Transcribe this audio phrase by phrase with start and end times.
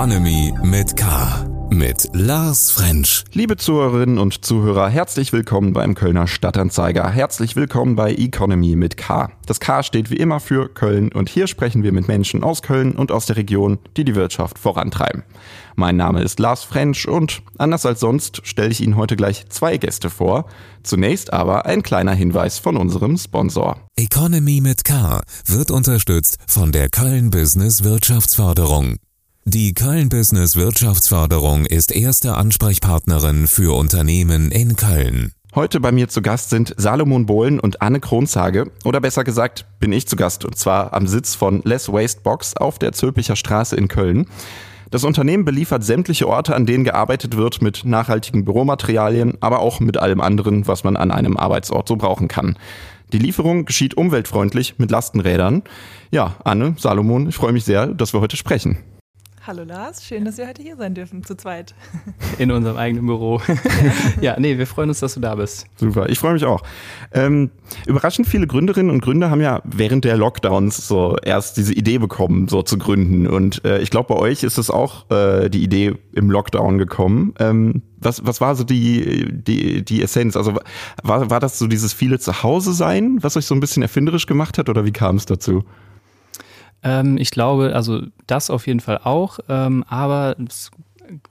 [0.00, 1.46] Economy mit K.
[1.68, 3.22] Mit Lars French.
[3.34, 7.10] Liebe Zuhörerinnen und Zuhörer, herzlich willkommen beim Kölner Stadtanzeiger.
[7.10, 9.30] Herzlich willkommen bei Economy mit K.
[9.44, 12.92] Das K steht wie immer für Köln und hier sprechen wir mit Menschen aus Köln
[12.92, 15.22] und aus der Region, die die Wirtschaft vorantreiben.
[15.76, 19.76] Mein Name ist Lars French und anders als sonst stelle ich Ihnen heute gleich zwei
[19.76, 20.46] Gäste vor.
[20.82, 23.76] Zunächst aber ein kleiner Hinweis von unserem Sponsor.
[23.96, 28.96] Economy mit K wird unterstützt von der Köln Business Wirtschaftsförderung.
[29.46, 35.32] Die Köln Business Wirtschaftsförderung ist erste Ansprechpartnerin für Unternehmen in Köln.
[35.54, 38.70] Heute bei mir zu Gast sind Salomon Bohlen und Anne Kronzage.
[38.84, 42.54] Oder besser gesagt, bin ich zu Gast und zwar am Sitz von Less Waste Box
[42.54, 44.26] auf der Zülpicher Straße in Köln.
[44.90, 49.96] Das Unternehmen beliefert sämtliche Orte, an denen gearbeitet wird mit nachhaltigen Büromaterialien, aber auch mit
[49.96, 52.58] allem anderen, was man an einem Arbeitsort so brauchen kann.
[53.12, 55.62] Die Lieferung geschieht umweltfreundlich mit Lastenrädern.
[56.10, 58.78] Ja, Anne, Salomon, ich freue mich sehr, dass wir heute sprechen.
[59.46, 61.74] Hallo Lars, schön, dass wir heute hier sein dürfen, zu zweit.
[62.38, 63.40] In unserem eigenen Büro.
[64.20, 65.66] ja, nee, wir freuen uns, dass du da bist.
[65.76, 66.62] Super, ich freue mich auch.
[67.12, 67.50] Ähm,
[67.86, 72.48] überraschend viele Gründerinnen und Gründer haben ja während der Lockdowns so erst diese Idee bekommen,
[72.48, 73.26] so zu gründen.
[73.26, 77.32] Und äh, ich glaube, bei euch ist es auch äh, die Idee im Lockdown gekommen.
[77.38, 80.36] Ähm, was, was war so die, die, die Essenz?
[80.36, 80.52] Also
[81.02, 84.58] war, war das so dieses viele Zuhause sein, was euch so ein bisschen erfinderisch gemacht
[84.58, 85.64] hat oder wie kam es dazu?
[86.82, 90.36] Ähm, ich glaube, also das auf jeden Fall auch, ähm, aber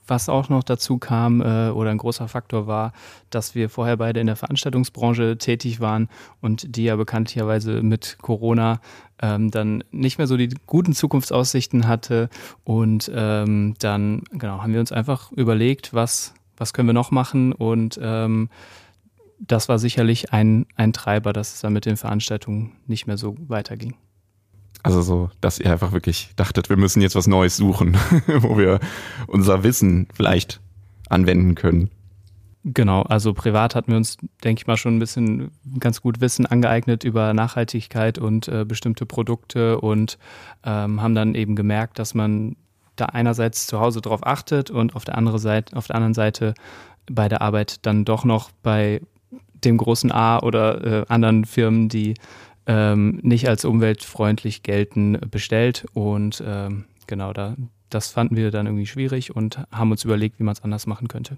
[0.07, 2.91] was auch noch dazu kam äh, oder ein großer Faktor war,
[3.29, 6.09] dass wir vorher beide in der Veranstaltungsbranche tätig waren
[6.41, 8.81] und die ja bekanntlicherweise mit Corona
[9.21, 12.29] ähm, dann nicht mehr so die guten Zukunftsaussichten hatte.
[12.65, 17.53] Und ähm, dann genau haben wir uns einfach überlegt, was was können wir noch machen?
[17.53, 18.49] Und ähm,
[19.39, 23.35] das war sicherlich ein, ein Treiber, dass es dann mit den Veranstaltungen nicht mehr so
[23.47, 23.95] weiterging.
[24.83, 27.95] Also so, dass ihr einfach wirklich dachtet, wir müssen jetzt was Neues suchen,
[28.27, 28.79] wo wir
[29.27, 30.61] unser Wissen vielleicht
[31.09, 31.89] anwenden können.
[32.63, 36.45] Genau, also privat hatten wir uns, denke ich mal, schon ein bisschen ganz gut Wissen
[36.45, 40.17] angeeignet über Nachhaltigkeit und äh, bestimmte Produkte und
[40.65, 42.57] ähm, haben dann eben gemerkt, dass man
[42.97, 46.53] da einerseits zu Hause drauf achtet und auf der, andere Seite, auf der anderen Seite
[47.09, 49.01] bei der Arbeit dann doch noch bei
[49.63, 52.15] dem großen A oder äh, anderen Firmen, die
[52.69, 55.87] ähm, nicht als umweltfreundlich gelten, bestellt.
[55.93, 57.55] Und ähm, genau, da,
[57.89, 61.07] das fanden wir dann irgendwie schwierig und haben uns überlegt, wie man es anders machen
[61.07, 61.37] könnte.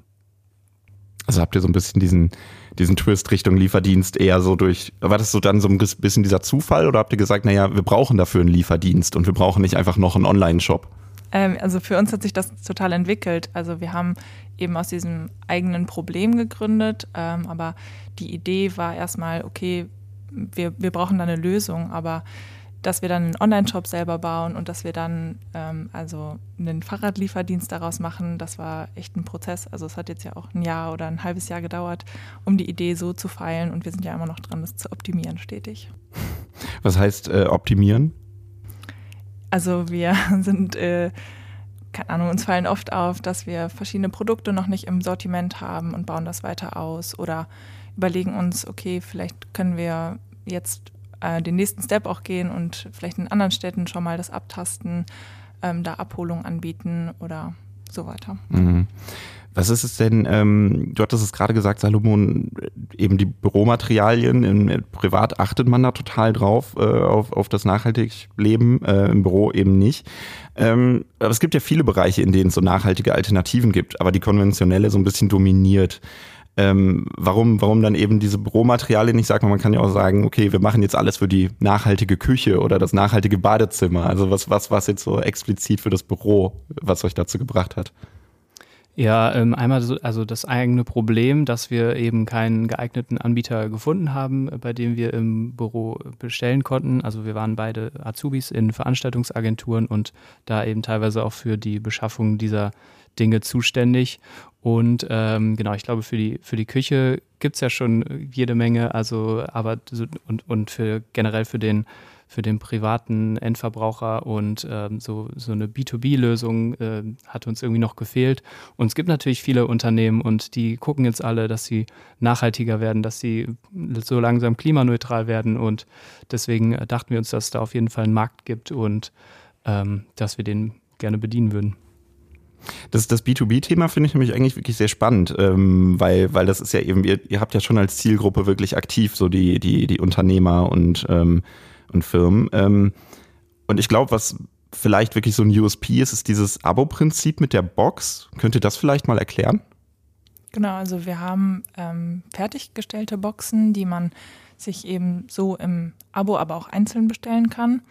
[1.28, 2.32] Also habt ihr so ein bisschen diesen,
[2.78, 6.42] diesen Twist Richtung Lieferdienst eher so durch, war das so dann so ein bisschen dieser
[6.42, 9.78] Zufall oder habt ihr gesagt, naja, wir brauchen dafür einen Lieferdienst und wir brauchen nicht
[9.78, 10.90] einfach noch einen Online-Shop?
[11.32, 13.50] Ähm, also für uns hat sich das total entwickelt.
[13.54, 14.16] Also wir haben
[14.58, 17.76] eben aus diesem eigenen Problem gegründet, ähm, aber
[18.20, 19.88] die Idee war erstmal, okay,
[20.32, 22.24] wir, wir brauchen da eine Lösung, aber
[22.82, 27.72] dass wir dann einen Online-Shop selber bauen und dass wir dann ähm, also einen Fahrradlieferdienst
[27.72, 29.68] daraus machen, das war echt ein Prozess.
[29.68, 32.06] Also es hat jetzt ja auch ein Jahr oder ein halbes Jahr gedauert,
[32.44, 34.92] um die Idee so zu feilen und wir sind ja immer noch dran, das zu
[34.92, 35.92] optimieren stetig.
[36.82, 38.14] Was heißt äh, optimieren?
[39.52, 41.12] Also wir sind, äh,
[41.92, 45.94] keine Ahnung, uns fallen oft auf, dass wir verschiedene Produkte noch nicht im Sortiment haben
[45.94, 47.48] und bauen das weiter aus oder
[47.98, 50.92] überlegen uns, okay, vielleicht können wir jetzt
[51.22, 55.06] äh, den nächsten Step auch gehen und vielleicht in anderen Städten schon mal das abtasten,
[55.62, 57.54] ähm, da Abholung anbieten oder
[57.90, 58.38] so weiter.
[58.50, 58.88] Mhm.
[59.54, 62.52] Was ist es denn, ähm, du hattest es gerade gesagt, Salomon,
[62.98, 68.14] eben die Büromaterialien, in, privat achtet man da total drauf, äh, auf, auf das nachhaltige
[68.38, 70.10] Leben, äh, im Büro eben nicht.
[70.56, 74.14] Ähm, aber es gibt ja viele Bereiche, in denen es so nachhaltige Alternativen gibt, aber
[74.14, 76.00] die konventionelle so ein bisschen dominiert.
[76.58, 80.52] Ähm, warum, warum dann eben diese Büromaterialien nicht sagt, man kann ja auch sagen, okay,
[80.52, 84.06] wir machen jetzt alles für die nachhaltige Küche oder das nachhaltige Badezimmer.
[84.06, 87.94] Also was, was was jetzt so explizit für das Büro, was euch dazu gebracht hat?
[88.96, 94.14] Ja, ähm, einmal so, also das eigene Problem, dass wir eben keinen geeigneten Anbieter gefunden
[94.14, 97.02] haben, bei dem wir im Büro bestellen konnten.
[97.02, 100.12] Also wir waren beide Azubis in Veranstaltungsagenturen und
[100.46, 102.72] da eben teilweise auch für die Beschaffung dieser
[103.18, 104.20] Dinge zuständig.
[104.62, 108.56] Und ähm, genau, ich glaube, für die, für die Küche gibt es ja schon jede
[108.56, 109.78] Menge, also aber
[110.28, 111.86] und, und für generell für den
[112.32, 117.98] für den privaten Endverbraucher und ähm, so, so eine B2B-Lösung äh, hat uns irgendwie noch
[117.98, 118.42] gefehlt.
[118.78, 121.88] Und es gibt natürlich viele Unternehmen und die gucken jetzt alle, dass sie
[122.22, 123.48] nachhaltiger werden, dass sie
[124.02, 125.86] so langsam klimaneutral werden und
[126.32, 129.12] deswegen äh, dachten wir uns, dass es da auf jeden Fall einen Markt gibt und
[129.66, 131.76] ähm, dass wir den gerne bedienen würden.
[132.92, 136.72] Das, das B2B-Thema finde ich nämlich eigentlich wirklich sehr spannend, ähm, weil, weil das ist
[136.72, 140.00] ja eben, ihr, ihr habt ja schon als Zielgruppe wirklich aktiv so die, die, die
[140.00, 141.44] Unternehmer und, ähm,
[141.92, 142.50] und Firmen.
[142.54, 142.94] Ähm,
[143.68, 144.36] und ich glaube, was,
[144.74, 148.30] vielleicht wirklich so ein USP ist, ist dieses Abo-Prinzip mit der Box.
[148.38, 149.62] Könnt ihr das vielleicht mal erklären?
[150.52, 154.12] Genau, also wir haben ähm, fertiggestellte Boxen, die man
[154.58, 157.82] sich eben so im Abo, aber auch einzeln bestellen kann.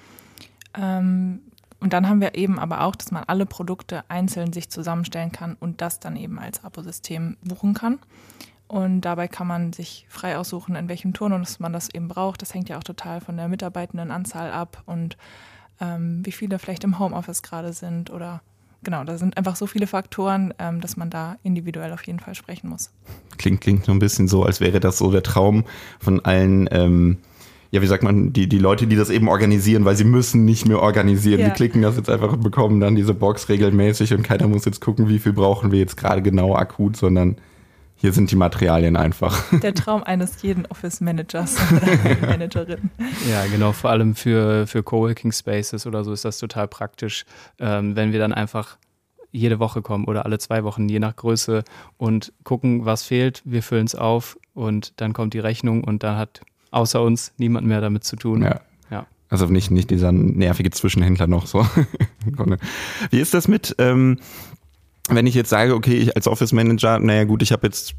[0.74, 1.40] Ähm,
[1.80, 5.56] und dann haben wir eben aber auch, dass man alle Produkte einzeln sich zusammenstellen kann
[5.58, 7.98] und das dann eben als Abosystem buchen kann.
[8.70, 12.40] Und dabei kann man sich frei aussuchen, in welchem Turnus man das eben braucht.
[12.40, 15.16] Das hängt ja auch total von der Mitarbeitendenanzahl ab und
[15.80, 18.42] ähm, wie viele vielleicht im Homeoffice gerade sind oder
[18.84, 22.36] genau, da sind einfach so viele Faktoren, ähm, dass man da individuell auf jeden Fall
[22.36, 22.92] sprechen muss.
[23.38, 25.64] Klingt, klingt so ein bisschen so, als wäre das so der Traum
[25.98, 27.18] von allen, ähm,
[27.72, 30.68] ja, wie sagt man, die, die Leute, die das eben organisieren, weil sie müssen nicht
[30.68, 31.40] mehr organisieren.
[31.40, 31.48] Ja.
[31.48, 34.80] Die klicken das jetzt einfach und bekommen dann diese Box regelmäßig und keiner muss jetzt
[34.80, 37.34] gucken, wie viel brauchen wir jetzt gerade genau akut, sondern
[38.00, 39.44] hier sind die Materialien einfach.
[39.62, 42.90] Der Traum eines jeden Office-Managers oder Managerin.
[43.28, 43.72] Ja, genau.
[43.72, 47.26] Vor allem für, für Coworking Spaces oder so ist das total praktisch,
[47.58, 48.78] ähm, wenn wir dann einfach
[49.32, 51.62] jede Woche kommen oder alle zwei Wochen, je nach Größe
[51.98, 53.42] und gucken, was fehlt.
[53.44, 57.66] Wir füllen es auf und dann kommt die Rechnung und dann hat außer uns niemand
[57.66, 58.42] mehr damit zu tun.
[58.42, 58.60] Ja.
[58.90, 59.06] ja.
[59.28, 61.66] Also nicht, nicht dieser nervige Zwischenhändler noch so.
[63.10, 64.18] Wie ist das mit, ähm,
[65.08, 67.94] wenn ich jetzt sage, okay, ich als Office Manager, naja gut, ich habe jetzt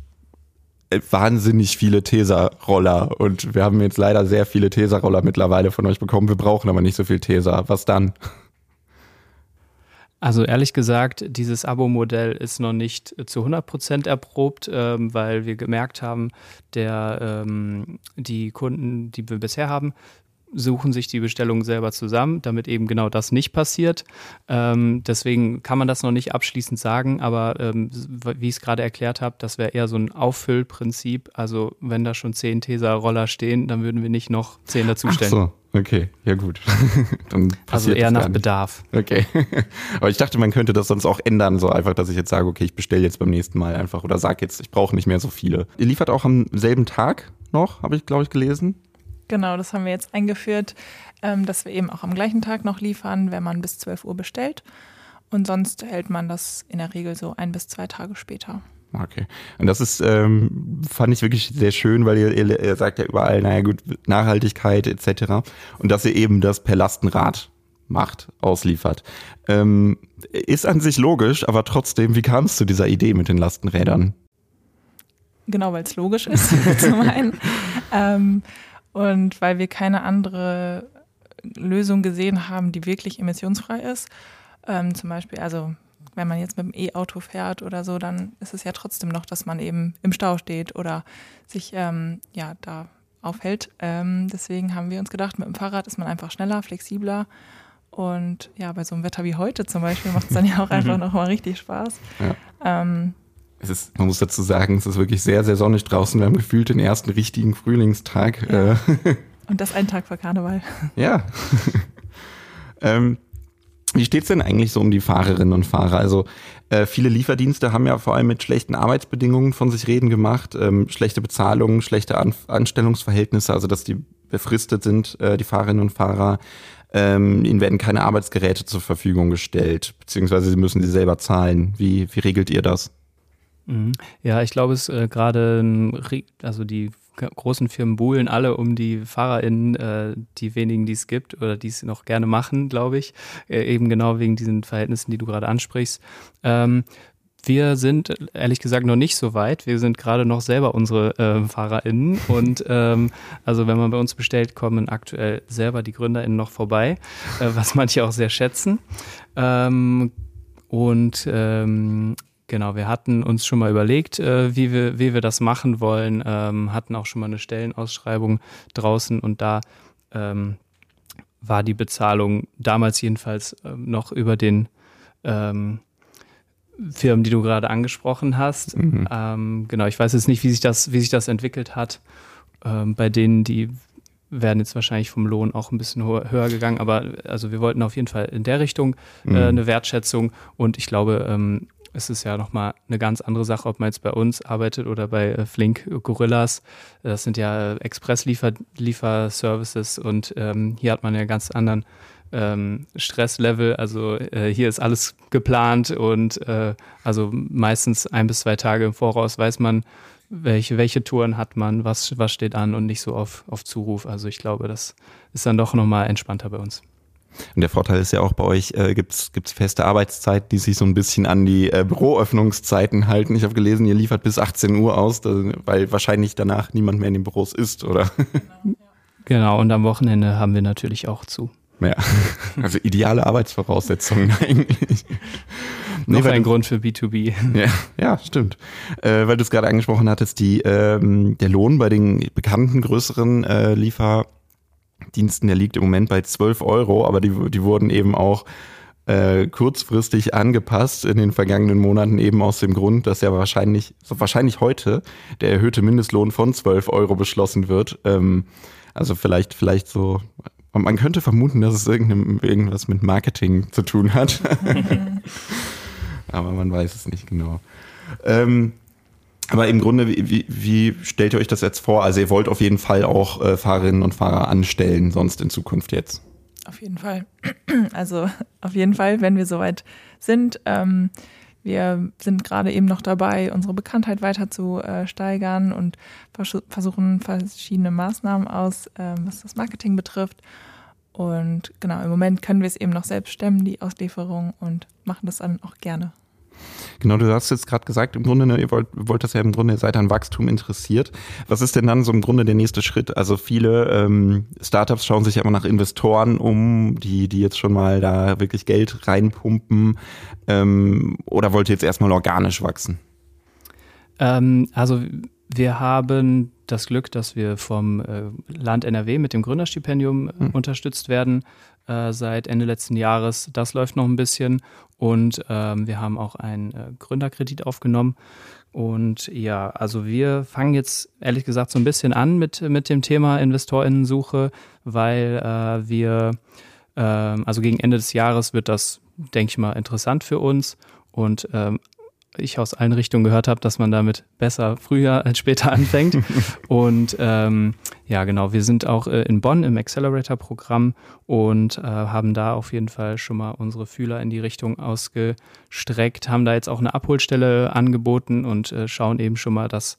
[1.10, 6.28] wahnsinnig viele Tesa-Roller und wir haben jetzt leider sehr viele Tesa-Roller mittlerweile von euch bekommen.
[6.28, 7.64] Wir brauchen aber nicht so viel Tesa.
[7.68, 8.14] Was dann?
[10.20, 15.56] Also ehrlich gesagt, dieses Abo-Modell ist noch nicht zu 100 Prozent erprobt, ähm, weil wir
[15.56, 16.30] gemerkt haben,
[16.76, 19.94] der, ähm, die Kunden, die wir bisher haben,
[20.54, 24.04] suchen sich die Bestellungen selber zusammen, damit eben genau das nicht passiert.
[24.48, 28.84] Ähm, deswegen kann man das noch nicht abschließend sagen, aber ähm, wie ich es gerade
[28.84, 31.30] erklärt habe, das wäre eher so ein Auffüllprinzip.
[31.34, 35.34] Also wenn da schon zehn Tesa-Roller stehen, dann würden wir nicht noch zehn dazustellen.
[35.34, 36.60] Ach so, okay, ja gut.
[37.72, 38.84] also eher nach Bedarf.
[38.94, 39.26] Okay.
[39.98, 42.48] aber ich dachte, man könnte das sonst auch ändern, so einfach, dass ich jetzt sage,
[42.48, 45.20] okay, ich bestelle jetzt beim nächsten Mal einfach oder sage jetzt, ich brauche nicht mehr
[45.20, 45.68] so viele.
[45.78, 48.76] Ihr liefert auch am selben Tag noch, habe ich, glaube ich, gelesen.
[49.32, 50.76] Genau, das haben wir jetzt eingeführt,
[51.22, 54.14] ähm, dass wir eben auch am gleichen Tag noch liefern, wenn man bis 12 Uhr
[54.14, 54.62] bestellt.
[55.30, 58.62] Und sonst hält man das in der Regel so ein bis zwei Tage später.
[58.92, 59.28] Okay.
[59.58, 63.06] Und das ist, ähm, fand ich wirklich sehr schön, weil ihr, ihr, ihr sagt ja
[63.06, 65.48] überall, naja gut, Nachhaltigkeit etc.
[65.80, 67.52] Und dass ihr eben das per Lastenrad
[67.88, 69.04] macht, ausliefert.
[69.48, 69.98] Ähm,
[70.34, 74.14] ist an sich logisch, aber trotzdem, wie kam es zu dieser Idee mit den Lastenrädern?
[75.48, 76.50] Genau, weil es logisch ist,
[76.80, 77.40] zum einen.
[77.94, 78.42] Ähm,
[78.94, 80.88] und weil wir keine andere
[81.44, 84.10] Lösung gesehen haben, die wirklich emissionsfrei ist.
[84.68, 85.76] Ähm, zum Beispiel, also
[86.16, 89.26] wenn man jetzt mit dem E-Auto fährt oder so, dann ist es ja trotzdem noch,
[89.26, 91.04] dass man eben im Stau steht oder
[91.48, 92.88] sich ähm, ja da
[93.22, 93.70] aufhält.
[93.80, 97.28] Ähm, deswegen haben wir uns gedacht, mit dem Fahrrad ist man einfach schneller, flexibler.
[97.92, 100.70] Und ja, bei so einem Wetter wie heute zum Beispiel macht es dann ja auch
[100.70, 101.02] einfach mhm.
[101.02, 102.00] nochmal richtig Spaß.
[102.20, 102.36] Ja.
[102.82, 103.14] Ähm,
[103.62, 106.20] es ist, man muss dazu sagen, es ist wirklich sehr, sehr sonnig draußen.
[106.20, 108.50] Wir haben gefühlt den ersten richtigen Frühlingstag.
[108.52, 108.74] Ja.
[108.74, 108.76] Äh.
[109.48, 110.62] Und das ein Tag vor Karneval.
[110.96, 111.26] Ja.
[112.82, 113.18] ähm,
[113.94, 115.98] wie steht es denn eigentlich so um die Fahrerinnen und Fahrer?
[115.98, 116.24] Also
[116.70, 120.88] äh, viele Lieferdienste haben ja vor allem mit schlechten Arbeitsbedingungen von sich reden gemacht, ähm,
[120.88, 123.98] schlechte Bezahlungen, schlechte An Anstellungsverhältnisse, also dass die
[124.30, 126.40] befristet sind, äh, die Fahrerinnen und Fahrer.
[126.94, 131.74] Ähm, ihnen werden keine Arbeitsgeräte zur Verfügung gestellt, beziehungsweise sie müssen sie selber zahlen.
[131.78, 132.92] Wie, wie regelt ihr das?
[133.72, 133.94] Mhm.
[134.22, 135.92] Ja, ich glaube, es äh, gerade,
[136.44, 141.42] also die großen Firmen buhlen alle um die FahrerInnen, äh, die wenigen, die es gibt
[141.42, 143.14] oder die es noch gerne machen, glaube ich,
[143.50, 146.02] äh, eben genau wegen diesen Verhältnissen, die du gerade ansprichst.
[146.44, 146.84] Ähm,
[147.44, 149.66] wir sind ehrlich gesagt noch nicht so weit.
[149.66, 152.20] Wir sind gerade noch selber unsere äh, FahrerInnen.
[152.28, 153.10] Und ähm,
[153.46, 156.98] also wenn man bei uns bestellt, kommen aktuell selber die GründerInnen noch vorbei,
[157.40, 158.78] äh, was manche auch sehr schätzen.
[159.36, 160.12] Ähm,
[160.68, 162.16] und ähm,
[162.52, 166.22] Genau, wir hatten uns schon mal überlegt, äh, wie, wir, wie wir das machen wollen,
[166.26, 168.42] ähm, hatten auch schon mal eine Stellenausschreibung
[168.74, 169.62] draußen und da
[170.12, 170.58] ähm,
[171.40, 174.68] war die Bezahlung damals jedenfalls äh, noch über den
[175.24, 175.80] ähm,
[176.92, 178.76] Firmen, die du gerade angesprochen hast.
[178.76, 179.08] Mhm.
[179.10, 182.02] Ähm, genau, ich weiß jetzt nicht, wie sich das, wie sich das entwickelt hat.
[182.66, 183.70] Ähm, bei denen, die
[184.30, 187.96] werden jetzt wahrscheinlich vom Lohn auch ein bisschen höher gegangen, aber also wir wollten auf
[187.96, 189.36] jeden Fall in der Richtung äh, mhm.
[189.38, 191.26] eine Wertschätzung und ich glaube,
[191.94, 194.88] ähm, es ist ja nochmal eine ganz andere Sache, ob man jetzt bei uns arbeitet
[194.88, 196.64] oder bei äh, Flink Gorillas.
[197.04, 201.86] Das sind ja Express-Lieferservices und ähm, hier hat man ja ganz anderen
[202.32, 203.76] ähm, Stresslevel.
[203.76, 208.94] Also äh, hier ist alles geplant und äh, also meistens ein bis zwei Tage im
[208.94, 209.84] Voraus weiß man,
[210.30, 214.06] welche, welche Touren hat man, was, was steht an und nicht so auf, auf Zuruf.
[214.06, 214.96] Also ich glaube, das
[215.34, 216.82] ist dann doch nochmal entspannter bei uns.
[217.56, 220.78] Und der Vorteil ist ja auch bei euch, äh, gibt es feste Arbeitszeiten, die sich
[220.78, 223.36] so ein bisschen an die äh, Büroöffnungszeiten halten.
[223.36, 227.14] Ich habe gelesen, ihr liefert bis 18 Uhr aus, weil wahrscheinlich danach niemand mehr in
[227.14, 228.12] den Büros ist, oder?
[229.26, 231.52] Genau, und am Wochenende haben wir natürlich auch zu.
[231.80, 231.96] Ja,
[232.62, 235.06] also ideale Arbeitsvoraussetzungen eigentlich.
[236.06, 237.34] Noch ein Grund für B2B.
[237.54, 237.68] Ja,
[238.00, 238.58] ja stimmt.
[239.02, 243.44] Äh, weil du es gerade angesprochen hattest, die, ähm, der Lohn bei den bekannten größeren
[243.44, 243.76] äh,
[245.02, 248.46] Lieferdiensten, der liegt im Moment bei 12 Euro, aber die, die wurden eben auch
[249.08, 254.20] äh, kurzfristig angepasst in den vergangenen Monaten eben aus dem Grund, dass ja wahrscheinlich, so
[254.20, 255.02] wahrscheinlich heute
[255.42, 258.00] der erhöhte Mindestlohn von 12 Euro beschlossen wird.
[258.06, 258.46] Ähm,
[258.94, 260.22] also vielleicht, vielleicht so
[260.74, 264.42] man könnte vermuten, dass es irgendwas mit Marketing zu tun hat.
[266.32, 267.60] aber man weiß es nicht genau.
[268.24, 268.74] Ähm,
[269.52, 272.04] aber im Grunde, wie, wie, stellt ihr euch das jetzt vor?
[272.04, 275.92] Also ihr wollt auf jeden Fall auch äh, Fahrerinnen und Fahrer anstellen, sonst in Zukunft
[275.92, 276.22] jetzt?
[276.66, 277.26] Auf jeden Fall.
[277.94, 278.30] Also
[278.60, 279.86] auf jeden Fall, wenn wir soweit
[280.20, 280.60] sind.
[280.66, 281.10] Ähm,
[281.64, 285.98] wir sind gerade eben noch dabei, unsere Bekanntheit weiter zu äh, steigern und
[286.34, 290.42] vers versuchen verschiedene Maßnahmen aus, äh, was das Marketing betrifft.
[291.14, 295.26] Und genau, im Moment können wir es eben noch selbst stemmen, die Auslieferung, und machen
[295.26, 296.14] das dann auch gerne.
[297.00, 299.52] Genau, du hast jetzt gerade gesagt, im Grunde, ne, ihr wollt, wollt das ja im
[299.52, 301.12] Grunde, ihr seid an Wachstum interessiert.
[301.48, 303.18] Was ist denn dann so im Grunde der nächste Schritt?
[303.18, 307.74] Also viele ähm, Startups schauen sich ja immer nach Investoren um, die, die jetzt schon
[307.74, 309.98] mal da wirklich Geld reinpumpen.
[310.48, 313.00] Ähm, oder wollt ihr jetzt erstmal organisch wachsen?
[314.20, 315.02] Ähm, also
[315.54, 320.50] wir haben das Glück, dass wir vom äh, Land NRW mit dem Gründerstipendium äh, mhm.
[320.52, 321.44] unterstützt werden
[321.88, 323.50] äh, seit Ende letzten Jahres.
[323.54, 324.62] Das läuft noch ein bisschen
[324.98, 328.16] und ähm, wir haben auch einen äh, Gründerkredit aufgenommen.
[328.72, 333.02] Und ja, also wir fangen jetzt ehrlich gesagt so ein bisschen an mit, mit dem
[333.02, 334.52] Thema Investorinnensuche,
[334.86, 336.32] weil äh, wir,
[336.96, 340.78] ähm, also gegen Ende des Jahres wird das, denke ich mal, interessant für uns.
[341.12, 341.80] Und ähm,
[342.38, 346.18] ich aus allen Richtungen gehört habe, dass man damit besser früher als später anfängt.
[346.68, 347.74] und ähm,
[348.08, 350.96] ja, genau, wir sind auch äh, in Bonn im Accelerator-Programm
[351.26, 356.30] und äh, haben da auf jeden Fall schon mal unsere Fühler in die Richtung ausgestreckt,
[356.30, 359.98] haben da jetzt auch eine Abholstelle angeboten und äh, schauen eben schon mal, dass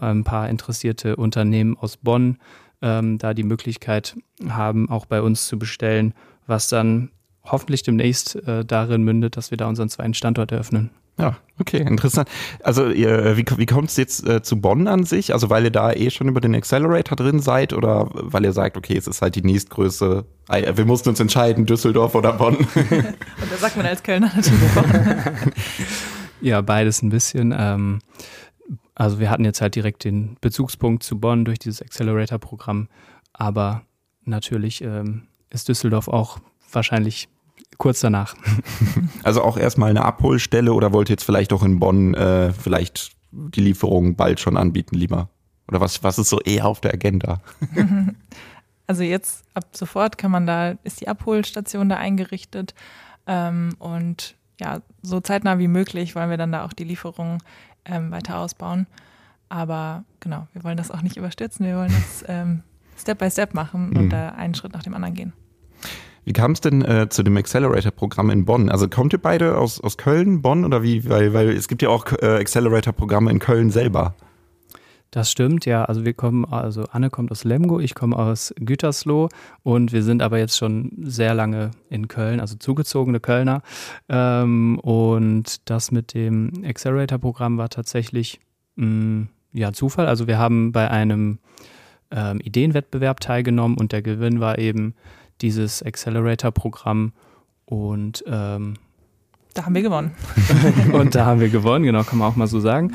[0.00, 2.38] ein paar interessierte Unternehmen aus Bonn
[2.80, 4.16] ähm, da die Möglichkeit
[4.48, 6.14] haben, auch bei uns zu bestellen,
[6.46, 7.10] was dann
[7.42, 10.90] hoffentlich demnächst äh, darin mündet, dass wir da unseren zweiten Standort eröffnen.
[11.16, 12.28] Ja, okay, interessant.
[12.62, 15.32] Also ihr, wie, wie kommt es jetzt äh, zu Bonn an sich?
[15.32, 18.76] Also weil ihr da eh schon über den Accelerator drin seid oder weil ihr sagt,
[18.76, 22.56] okay, es ist halt die nächstgrößte, wir mussten uns entscheiden, Düsseldorf oder Bonn?
[22.74, 25.52] Und da sagt man als Kölner natürlich Bonn.
[26.40, 27.54] ja, beides ein bisschen.
[27.56, 28.00] Ähm,
[28.96, 32.88] also wir hatten jetzt halt direkt den Bezugspunkt zu Bonn durch dieses Accelerator-Programm,
[33.32, 33.82] aber
[34.24, 36.38] natürlich ähm, ist Düsseldorf auch
[36.72, 37.28] wahrscheinlich
[37.78, 38.34] kurz danach.
[39.22, 43.12] Also auch erstmal eine Abholstelle oder wollt ihr jetzt vielleicht auch in Bonn äh, vielleicht
[43.32, 45.30] die Lieferung bald schon anbieten, lieber?
[45.66, 47.40] Oder was, was ist so eher auf der Agenda?
[48.86, 52.74] Also jetzt ab sofort kann man da, ist die Abholstation da eingerichtet
[53.26, 57.42] ähm, und ja, so zeitnah wie möglich wollen wir dann da auch die Lieferung
[57.86, 58.86] ähm, weiter ausbauen.
[59.48, 62.62] Aber genau, wir wollen das auch nicht überstürzen, wir wollen das ähm,
[62.98, 64.10] Step by Step machen und mhm.
[64.10, 65.32] da einen Schritt nach dem anderen gehen.
[66.24, 68.70] Wie kam es denn äh, zu dem Accelerator-Programm in Bonn?
[68.70, 71.08] Also kommt ihr beide aus, aus Köln, Bonn oder wie?
[71.08, 74.14] Weil, weil es gibt ja auch äh, Accelerator-Programme in Köln selber.
[75.14, 75.84] Das stimmt, ja.
[75.84, 79.28] Also wir kommen, also Anne kommt aus Lemgo, ich komme aus Gütersloh
[79.62, 83.62] und wir sind aber jetzt schon sehr lange in Köln, also zugezogene Kölner.
[84.08, 88.40] Ähm, und das mit dem Accelerator-Programm war tatsächlich
[88.74, 90.08] mh, mm, ja Zufall.
[90.08, 91.38] Also wir haben bei einem
[92.10, 94.94] ähm, Ideenwettbewerb teilgenommen und der Gewinn war eben
[95.44, 97.12] dieses Accelerator-Programm
[97.66, 98.74] und ähm,
[99.52, 100.12] da haben wir gewonnen.
[100.92, 102.92] und da haben wir gewonnen, genau, kann man auch mal so sagen.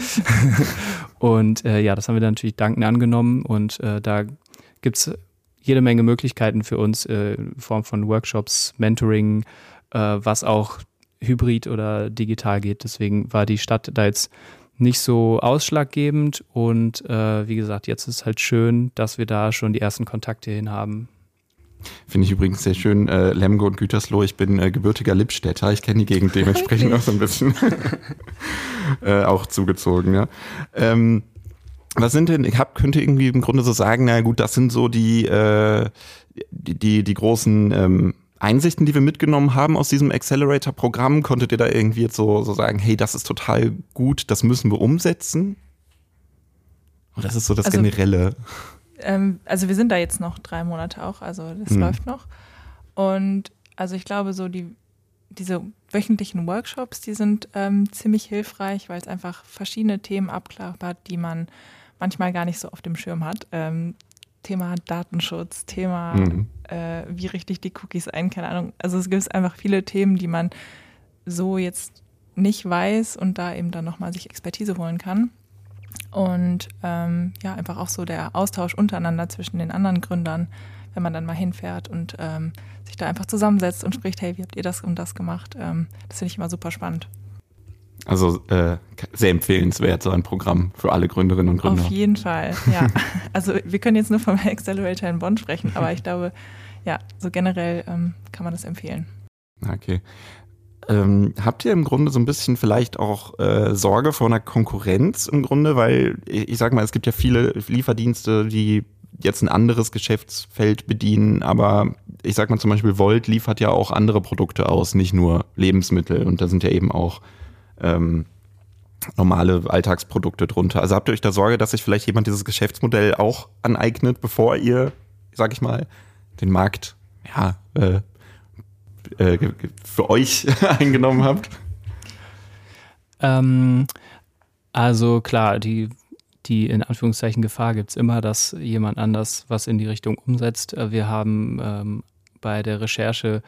[1.20, 4.24] und äh, ja, das haben wir dann natürlich dankend angenommen und äh, da
[4.82, 5.12] gibt es
[5.62, 9.46] jede Menge Möglichkeiten für uns äh, in Form von Workshops, Mentoring,
[9.92, 10.80] äh, was auch
[11.22, 12.84] hybrid oder digital geht.
[12.84, 14.32] Deswegen war die Stadt da jetzt
[14.78, 19.74] nicht so ausschlaggebend und äh, wie gesagt, jetzt ist halt schön, dass wir da schon
[19.74, 21.10] die ersten Kontakte hin haben.
[22.08, 24.24] Finde ich übrigens sehr schön, äh, Lemgo und Gütersloh.
[24.24, 25.72] Ich bin äh, gebürtiger Lippstädter.
[25.72, 27.54] Ich kenne die Gegend dementsprechend auch so ein bisschen
[29.02, 30.14] äh, auch zugezogen.
[30.14, 30.28] Ja.
[30.74, 31.24] Ähm,
[31.96, 34.72] was sind denn, ich hab, könnte irgendwie im Grunde so sagen, na gut, das sind
[34.72, 35.90] so die, äh,
[36.52, 41.24] die, die, die großen ähm, Einsichten, die wir mitgenommen haben aus diesem Accelerator-Programm.
[41.24, 44.72] Konntet ihr da irgendwie jetzt so, so sagen, hey, das ist total gut, das müssen
[44.72, 45.58] wir umsetzen?
[47.16, 47.82] Und das ist so das also,
[49.02, 51.80] ähm, also wir sind da jetzt noch drei Monate auch, also das mhm.
[51.80, 52.28] läuft noch.
[52.96, 54.76] Und Also ich glaube, so die,
[55.30, 61.16] diese wöchentlichen Workshops, die sind ähm, ziemlich hilfreich, weil es einfach verschiedene Themen abklappert, die
[61.16, 61.48] man
[61.98, 63.48] manchmal gar nicht so auf dem Schirm hat.
[63.54, 63.96] Ähm,
[64.44, 66.48] Thema Datenschutz, Thema, mhm.
[66.68, 68.74] äh, wie richte ich die Cookies ein, keine Ahnung.
[68.80, 70.50] Also es gibt einfach viele Themen, die man
[71.26, 72.04] so jetzt
[72.36, 75.32] nicht weiß und da eben dann nochmal sich Expertise holen kann.
[76.12, 80.48] Und ähm, ja, einfach auch so der Austausch untereinander zwischen den anderen Gründern,
[80.94, 82.52] wenn man dann mal hinfährt und ähm,
[82.86, 85.56] sich da einfach zusammensetzt und spricht, hey, wie habt ihr das und das gemacht?
[85.60, 87.08] Ähm, das finde ich immer super spannend.
[88.06, 88.78] Also äh,
[89.14, 91.84] sehr empfehlenswert, so ein Programm für alle Gründerinnen und Gründer.
[91.84, 92.88] Auf jeden Fall, ja.
[93.34, 96.32] Also wir können jetzt nur vom Accelerator in Bonn sprechen, aber ich glaube,
[96.86, 99.06] ja, so generell ähm, kann man das empfehlen.
[99.62, 100.02] Okay.
[100.90, 105.28] Ähm, habt ihr im Grunde so ein bisschen vielleicht auch äh, Sorge vor einer Konkurrenz
[105.28, 105.76] im Grunde?
[105.76, 108.84] Weil ich, ich sag mal, es gibt ja viele Lieferdienste, die
[109.22, 111.94] jetzt ein anderes Geschäftsfeld bedienen, aber
[112.24, 116.26] ich sag mal zum Beispiel Volt liefert ja auch andere Produkte aus, nicht nur Lebensmittel
[116.26, 117.22] und da sind ja eben auch
[117.82, 118.26] ähm,
[119.18, 120.82] normale Alltagsprodukte drunter.
[120.82, 124.56] Also habt ihr euch da Sorge, dass sich vielleicht jemand dieses Geschäftsmodell auch aneignet, bevor
[124.56, 124.92] ihr,
[125.34, 125.86] sag ich mal,
[126.42, 126.96] den Markt
[127.36, 128.00] ja, äh,
[129.18, 129.38] äh,
[129.84, 130.46] für euch
[130.80, 131.50] eingenommen habt?
[133.20, 133.88] Ähm,
[134.74, 135.90] also klar, die,
[136.46, 140.74] die in Anführungszeichen Gefahr gibt es immer, dass jemand anders was in die Richtung umsetzt.
[140.74, 142.04] Äh, wir haben ähm,
[142.42, 143.42] bei der Recherche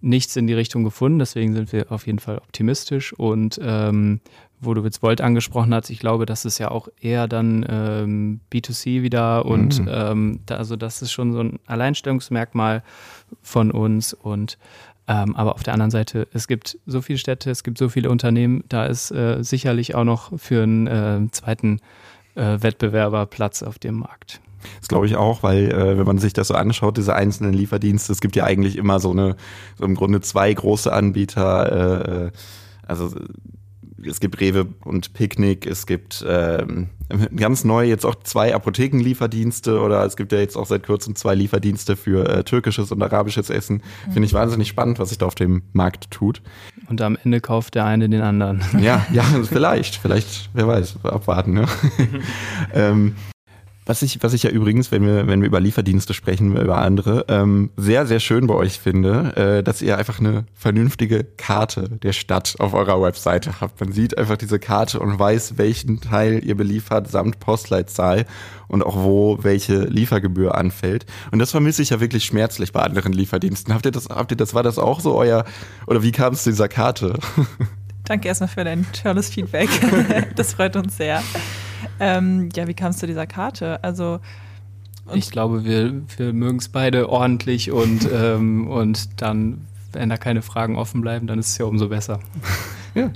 [0.00, 4.20] nichts in die Richtung gefunden, deswegen sind wir auf jeden Fall optimistisch und ähm,
[4.64, 8.40] wo du jetzt Volt angesprochen hast, ich glaube, das ist ja auch eher dann ähm,
[8.52, 9.88] B2C wieder und mhm.
[9.90, 12.82] ähm, da, also das ist schon so ein Alleinstellungsmerkmal
[13.42, 14.58] von uns und
[15.06, 18.10] ähm, aber auf der anderen Seite, es gibt so viele Städte, es gibt so viele
[18.10, 21.80] Unternehmen, da ist äh, sicherlich auch noch für einen äh, zweiten
[22.36, 24.40] äh, Wettbewerber Platz auf dem Markt.
[24.80, 28.12] Das glaube ich auch, weil äh, wenn man sich das so anschaut, diese einzelnen Lieferdienste,
[28.12, 29.36] es gibt ja eigentlich immer so eine,
[29.78, 32.30] so im Grunde zwei große Anbieter, äh, äh
[32.86, 33.10] also
[34.06, 36.90] es gibt Rewe und Picknick, es gibt ähm,
[37.36, 41.34] ganz neu jetzt auch zwei Apothekenlieferdienste oder es gibt ja jetzt auch seit kurzem zwei
[41.34, 43.82] Lieferdienste für äh, türkisches und arabisches Essen.
[44.06, 44.12] Mhm.
[44.12, 46.42] Finde ich wahnsinnig spannend, was sich da auf dem Markt tut.
[46.88, 48.62] Und am Ende kauft der eine den anderen.
[48.80, 51.54] Ja, ja, vielleicht, vielleicht, wer weiß, abwarten.
[51.54, 51.66] Ne?
[52.74, 53.14] ähm,
[53.86, 57.26] was ich, was ich ja übrigens, wenn wir, wenn wir über Lieferdienste sprechen, über andere,
[57.28, 62.12] ähm, sehr, sehr schön bei euch finde, äh, dass ihr einfach eine vernünftige Karte der
[62.12, 63.78] Stadt auf eurer Webseite habt.
[63.80, 68.24] Man sieht einfach diese Karte und weiß, welchen Teil ihr beliefert, samt Postleitzahl
[68.68, 71.04] und auch wo welche Liefergebühr anfällt.
[71.30, 73.74] Und das vermisse ich ja wirklich schmerzlich bei anderen Lieferdiensten.
[73.74, 75.44] Habt ihr das, habt ihr das, war das auch so euer,
[75.86, 77.18] oder wie kam es zu dieser Karte?
[78.04, 79.68] Danke erstmal für dein tolles Feedback.
[80.36, 81.22] das freut uns sehr.
[82.00, 83.82] Ähm, ja, wie kam es zu dieser Karte?
[83.82, 84.20] Also
[85.12, 90.42] ich glaube, wir, wir mögen es beide ordentlich und, ähm, und dann, wenn da keine
[90.42, 92.20] Fragen offen bleiben, dann ist es ja umso besser.
[92.94, 93.10] Ja,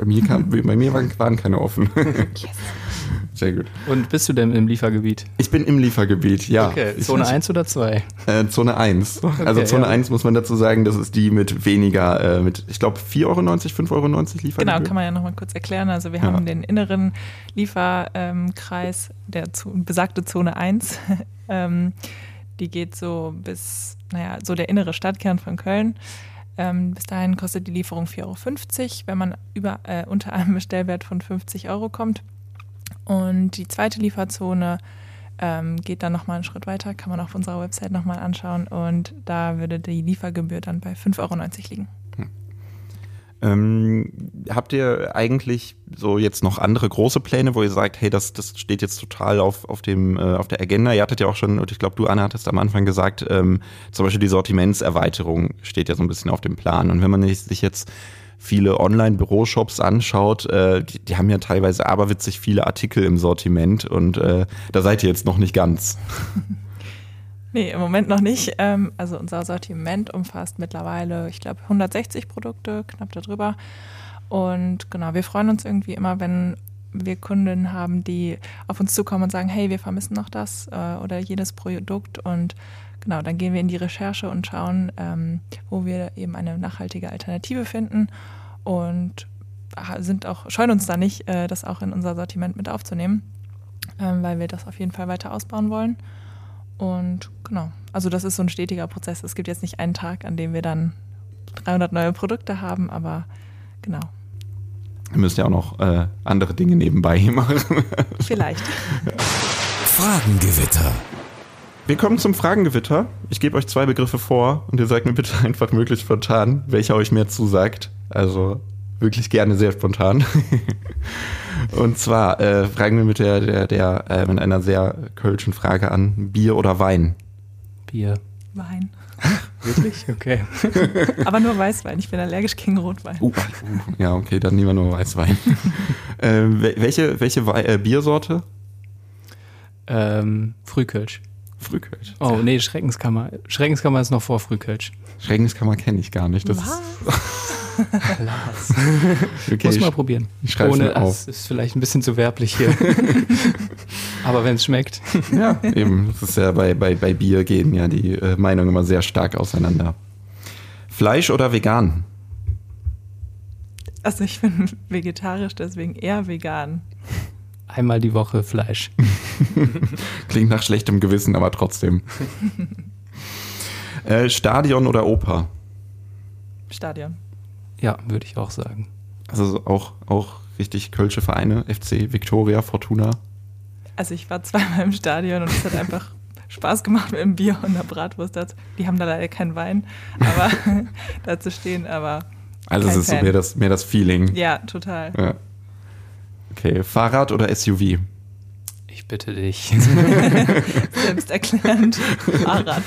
[0.00, 1.90] bei mir, kam, bei mir waren, waren keine offen.
[1.94, 2.48] Yes.
[3.34, 3.66] Sehr gut.
[3.86, 5.24] Und bist du denn im Liefergebiet?
[5.38, 6.68] Ich bin im Liefergebiet, ja.
[6.68, 8.02] Okay, Zone 1 oder 2?
[8.26, 9.22] Äh, Zone 1.
[9.22, 9.88] Okay, also Zone ja.
[9.88, 13.26] 1 muss man dazu sagen, das ist die mit weniger, äh, mit, ich glaube, 4,90
[13.26, 14.52] Euro, 5,90 Euro Liefergebühr.
[14.58, 15.88] Genau, kann man ja nochmal kurz erklären.
[15.90, 16.26] Also wir ja.
[16.26, 17.12] haben den inneren
[17.54, 20.98] Lieferkreis, der besagte Zone 1.
[21.48, 21.92] ähm,
[22.58, 25.94] die geht so bis, naja, so der innere Stadtkern von Köln.
[26.60, 28.36] Ähm, bis dahin kostet die Lieferung 4,50 Euro,
[29.06, 32.22] wenn man über, äh, unter einem Bestellwert von 50 Euro kommt.
[33.06, 34.76] Und die zweite Lieferzone
[35.38, 38.66] ähm, geht dann nochmal einen Schritt weiter, kann man auf unserer Website nochmal anschauen.
[38.66, 41.88] Und da würde die Liefergebühr dann bei 5,90 Euro liegen.
[43.42, 43.50] Hm.
[43.50, 44.12] Ähm,
[44.50, 48.52] habt ihr eigentlich so jetzt noch andere große Pläne, wo ihr sagt, hey, das, das
[48.56, 50.92] steht jetzt total auf, auf, dem, äh, auf der Agenda?
[50.92, 53.60] Ihr hattet ja auch schon, und ich glaube, du, Anna, hattest am Anfang gesagt, ähm,
[53.92, 56.90] zum Beispiel die Sortimentserweiterung steht ja so ein bisschen auf dem Plan.
[56.90, 57.90] Und wenn man sich jetzt
[58.38, 64.16] viele Online-Büroshops anschaut, äh, die, die, haben ja teilweise aberwitzig viele Artikel im Sortiment und
[64.16, 65.98] äh, da seid ihr jetzt noch nicht ganz.
[67.52, 68.54] Nee, im Moment noch nicht.
[68.58, 73.56] Ähm, also unser Sortiment umfasst mittlerweile, ich glaube, 160 Produkte, knapp darüber.
[74.28, 76.56] Und genau, wir freuen uns irgendwie immer, wenn
[76.92, 80.96] wir Kunden haben, die auf uns zukommen und sagen, hey, wir vermissen noch das äh,
[80.96, 82.54] oder jedes Produkt und
[83.00, 87.10] genau, dann gehen wir in die Recherche und schauen, ähm, wo wir eben eine nachhaltige
[87.10, 88.08] Alternative finden
[88.64, 89.26] und
[90.00, 93.22] sind auch, scheuen uns da nicht, äh, das auch in unser Sortiment mit aufzunehmen,
[94.00, 95.96] ähm, weil wir das auf jeden Fall weiter ausbauen wollen.
[96.80, 99.22] Und genau, also das ist so ein stetiger Prozess.
[99.22, 100.94] Es gibt jetzt nicht einen Tag, an dem wir dann
[101.64, 103.26] 300 neue Produkte haben, aber
[103.82, 104.00] genau.
[105.12, 107.84] Ihr müsst ja auch noch äh, andere Dinge nebenbei machen.
[108.20, 108.66] Vielleicht.
[109.84, 110.92] Fragengewitter.
[111.86, 113.08] Wir kommen zum Fragengewitter.
[113.28, 116.94] Ich gebe euch zwei Begriffe vor und ihr sagt mir bitte einfach möglichst spontan, welcher
[116.94, 117.90] euch mehr zusagt.
[118.08, 118.62] Also
[119.00, 120.24] wirklich gerne sehr spontan.
[121.72, 125.90] und zwar äh, fragen wir mit der, der, der äh, mit einer sehr kölschen Frage
[125.90, 127.16] an: Bier oder Wein?
[127.86, 128.14] Bier.
[128.54, 128.90] Wein.
[129.62, 130.06] Wirklich?
[130.08, 130.40] Okay.
[131.24, 131.98] Aber nur Weißwein.
[131.98, 133.18] Ich bin allergisch gegen Rotwein.
[133.20, 133.32] Uh, uh,
[133.98, 135.36] ja, okay, dann nehmen wir nur Weißwein.
[136.18, 136.42] äh,
[136.76, 138.42] welche welche Wei äh, Biersorte?
[139.86, 141.20] Ähm, Frühkölsch.
[141.58, 142.14] Frühkölsch.
[142.20, 143.30] Oh, nee, Schreckenskammer.
[143.48, 144.92] Schreckenskammer ist noch vor Frühkölsch.
[145.18, 146.48] Schreckenskammer kenne ich gar nicht.
[146.48, 146.80] Das Was?
[147.06, 147.59] Ist,
[148.24, 148.70] Lars.
[149.50, 150.26] okay, Muss ich- mal probieren.
[150.42, 152.76] ich schreib's Ohne, das ist vielleicht ein bisschen zu werblich hier.
[154.24, 155.00] Aber wenn es schmeckt.
[155.32, 156.08] Ja, eben.
[156.20, 159.36] Das ist ja bei, bei, bei Bier gehen ja die äh, Meinungen immer sehr stark
[159.36, 159.94] auseinander.
[160.88, 162.04] Fleisch oder vegan?
[164.02, 166.82] Also ich bin vegetarisch, deswegen eher vegan.
[167.66, 168.90] Einmal die Woche Fleisch.
[170.28, 172.02] Klingt nach schlechtem Gewissen, aber trotzdem.
[174.04, 175.48] äh, Stadion oder Oper?
[176.70, 177.16] Stadion.
[177.80, 178.88] Ja, würde ich auch sagen.
[179.28, 183.10] Also so auch, auch richtig kölsche Vereine, FC, Victoria, Fortuna.
[183.96, 186.10] Also ich war zweimal im Stadion und es hat einfach
[186.48, 188.36] Spaß gemacht mit dem Bier und der Bratwurst.
[188.36, 188.56] dazu.
[188.78, 189.86] Die haben da leider keinen Wein,
[190.18, 190.50] aber
[191.24, 192.20] da zu stehen, aber
[192.66, 193.24] Also Kein es ist so Fan.
[193.24, 194.34] mehr das, mehr das Feeling.
[194.34, 195.12] ja, total.
[195.16, 195.34] Ja.
[196.52, 197.98] Okay, Fahrrad oder SUV?
[198.88, 199.72] Ich bitte dich.
[200.92, 201.96] Selbsterklärend.
[201.96, 202.82] Fahrrad.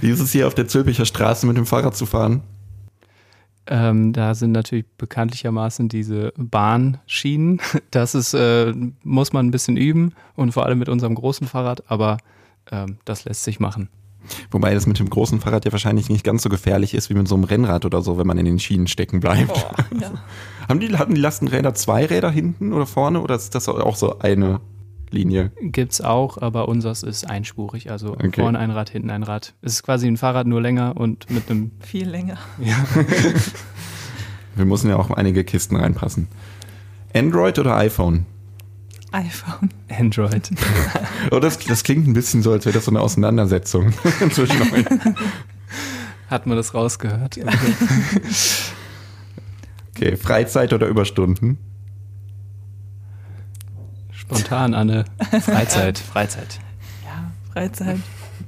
[0.00, 2.42] Wie ist es hier auf der Zülpicher Straße mit dem Fahrrad zu fahren?
[3.66, 7.60] Ähm, da sind natürlich bekanntlichermaßen diese Bahnschienen.
[7.90, 8.72] Das ist, äh,
[9.02, 12.18] muss man ein bisschen üben und vor allem mit unserem großen Fahrrad, aber
[12.72, 13.88] ähm, das lässt sich machen.
[14.50, 17.28] Wobei das mit dem großen Fahrrad ja wahrscheinlich nicht ganz so gefährlich ist wie mit
[17.28, 19.48] so einem Rennrad oder so, wenn man in den Schienen stecken bleibt.
[19.48, 20.12] Boah, ja.
[20.68, 24.18] Haben die, hatten die Lastenräder zwei Räder hinten oder vorne oder ist das auch so
[24.18, 24.60] eine
[25.14, 25.52] Linie?
[25.62, 27.90] Gibt's auch, aber unseres ist einspurig.
[27.90, 28.40] Also Okay.
[28.42, 29.54] vorne ein Rad, hinten ein Rad.
[29.62, 31.70] Es ist quasi ein Fahrrad nur länger und mit einem.
[31.80, 32.36] Viel länger.
[32.58, 32.76] Ja.
[34.56, 36.28] Wir müssen ja auch einige Kisten reinpassen.
[37.14, 38.26] Android oder iPhone?
[39.12, 39.68] iPhone.
[39.88, 40.50] Android.
[41.30, 43.92] Oh, das, das klingt ein bisschen so, als wäre das so eine Auseinandersetzung
[44.32, 44.84] zwischen euch.
[46.28, 47.38] Hat man das rausgehört?
[49.94, 51.58] Okay, Freizeit oder Überstunden?
[54.26, 55.04] Spontan, Anne.
[55.42, 55.98] Freizeit.
[56.12, 56.58] Freizeit.
[57.04, 57.98] Ja, Freizeit.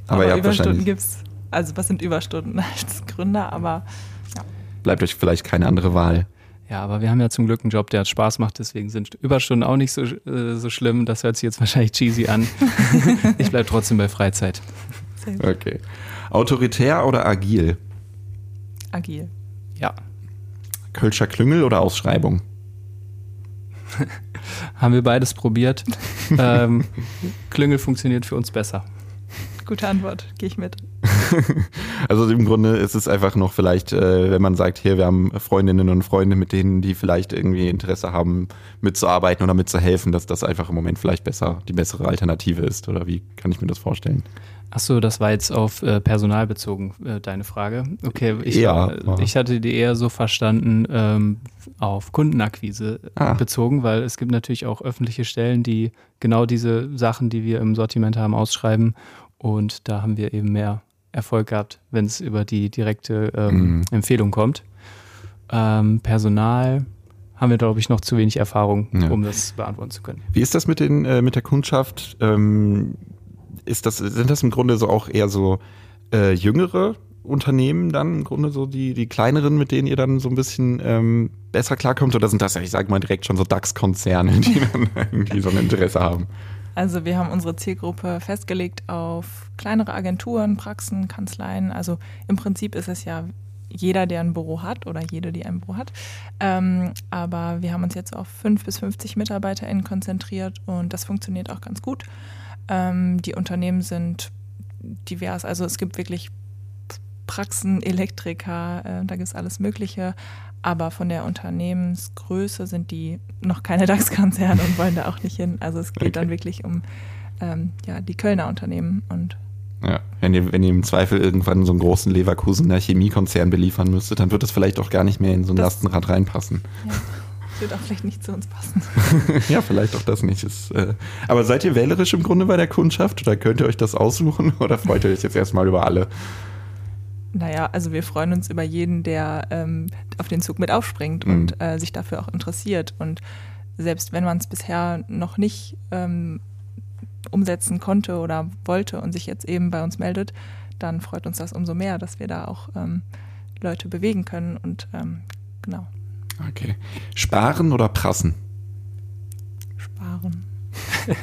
[0.08, 1.18] Aber habt Überstunden wahrscheinlich- gibt's.
[1.50, 3.84] Also was sind Überstunden als Gründer, aber
[4.82, 6.26] Bleibt euch vielleicht keine andere Wahl.
[6.70, 9.14] Ja, aber wir haben ja zum Glück einen Job, der hat Spaß macht, deswegen sind
[9.20, 11.06] Überstunden auch nicht so, äh, so schlimm.
[11.06, 12.46] Das hört sich jetzt wahrscheinlich cheesy an.
[13.38, 14.62] ich bleibe trotzdem bei Freizeit.
[15.42, 15.80] Okay.
[16.30, 17.76] Autoritär oder agil?
[18.92, 19.28] agil.
[19.74, 19.92] Ja.
[20.92, 22.42] Kölscher Klüngel oder Ausschreibung?
[24.76, 25.84] Haben wir beides probiert.
[26.38, 26.84] ähm,
[27.50, 28.84] Klüngel funktioniert für uns besser.
[29.64, 30.76] Gute Antwort, gehe ich mit.
[32.08, 35.32] Also im Grunde ist es einfach noch vielleicht, äh, wenn man sagt, hier, wir haben
[35.40, 38.48] Freundinnen und Freunde, mit denen, die vielleicht irgendwie Interesse haben,
[38.80, 42.88] mitzuarbeiten oder mitzuhelfen, dass das einfach im Moment vielleicht besser, die bessere Alternative ist.
[42.88, 44.22] Oder wie kann ich mir das vorstellen?
[44.70, 47.84] Achso, das war jetzt auf äh, Personal bezogen, äh, deine Frage.
[48.04, 51.36] Okay, ich, Ja, äh, ich hatte die eher so verstanden ähm,
[51.78, 53.34] auf Kundenakquise Ah.
[53.34, 57.74] bezogen, weil es gibt natürlich auch öffentliche Stellen, die genau diese Sachen, die wir im
[57.74, 58.94] Sortiment haben, ausschreiben.
[59.38, 63.82] Und da haben wir eben mehr Erfolg gehabt, wenn es über die direkte ähm, Mhm.
[63.92, 64.62] Empfehlung kommt.
[65.50, 66.84] Ähm, Personal
[67.36, 69.10] haben wir, glaube ich, noch zu wenig Erfahrung, Ja.
[69.10, 70.22] um das beantworten zu können.
[70.32, 72.16] Wie ist das mit, den, äh, mit der Kundschaft?
[73.66, 75.58] Ist das, sind das im Grunde so auch eher so
[76.12, 80.28] äh, jüngere Unternehmen dann im Grunde so die, die kleineren, mit denen ihr dann so
[80.28, 82.14] ein bisschen ähm, besser klarkommt?
[82.14, 85.50] Oder sind das ja, ich sage mal, direkt schon so DAX-Konzerne, die dann irgendwie so
[85.50, 86.26] ein Interesse haben?
[86.74, 91.72] Also wir haben unsere Zielgruppe festgelegt auf kleinere Agenturen, Praxen, Kanzleien.
[91.72, 91.98] Also
[92.28, 93.24] im Prinzip ist es ja
[93.68, 95.92] jeder, der ein Büro hat oder jede, die ein Büro hat.
[96.38, 101.50] Ähm, aber wir haben uns jetzt auf 5 bis 50 MitarbeiterInnen konzentriert und das funktioniert
[101.50, 102.04] auch ganz gut.
[102.68, 104.30] Ähm, die Unternehmen sind
[105.08, 105.44] divers.
[105.44, 106.30] Also es gibt wirklich
[107.26, 110.14] Praxen, Elektriker, äh, da gibt es alles Mögliche.
[110.62, 115.56] Aber von der Unternehmensgröße sind die noch keine DAX-Konzerne und wollen da auch nicht hin.
[115.60, 116.30] Also es geht dann Okay.
[116.30, 116.82] wirklich um
[117.40, 119.36] ähm, ja, die Kölner Unternehmen und
[119.82, 124.20] Ja, wenn ihr, wenn ihr im Zweifel irgendwann so einen großen Leverkusener Chemiekonzern beliefern müsstet,
[124.20, 126.62] dann wird das vielleicht auch gar nicht mehr in so ein Das- Lastenrad reinpassen.
[126.86, 126.92] ja,
[127.60, 128.82] wird auch vielleicht nicht zu uns passen.
[129.48, 130.44] ja, vielleicht auch das nicht.
[130.44, 130.94] Ist, äh,
[131.28, 134.52] aber seid ihr wählerisch im Grunde bei der Kundschaft oder könnt ihr euch das aussuchen
[134.60, 136.08] oder freut ihr euch jetzt erstmal über alle?
[137.32, 139.88] Naja, also wir freuen uns über jeden, der ähm,
[140.18, 141.32] auf den Zug mit aufspringt Mhm.
[141.34, 142.94] und äh, sich dafür auch interessiert.
[142.98, 143.20] Und
[143.76, 146.40] selbst wenn man es bisher noch nicht ähm,
[147.30, 150.32] umsetzen konnte oder wollte und sich jetzt eben bei uns meldet,
[150.78, 153.02] dann freut uns das umso mehr, dass wir da auch ähm,
[153.60, 155.22] Leute bewegen können und ähm,
[155.62, 155.86] genau.
[156.48, 156.76] Okay.
[157.14, 158.34] Sparen oder prassen?
[159.76, 160.44] Sparen.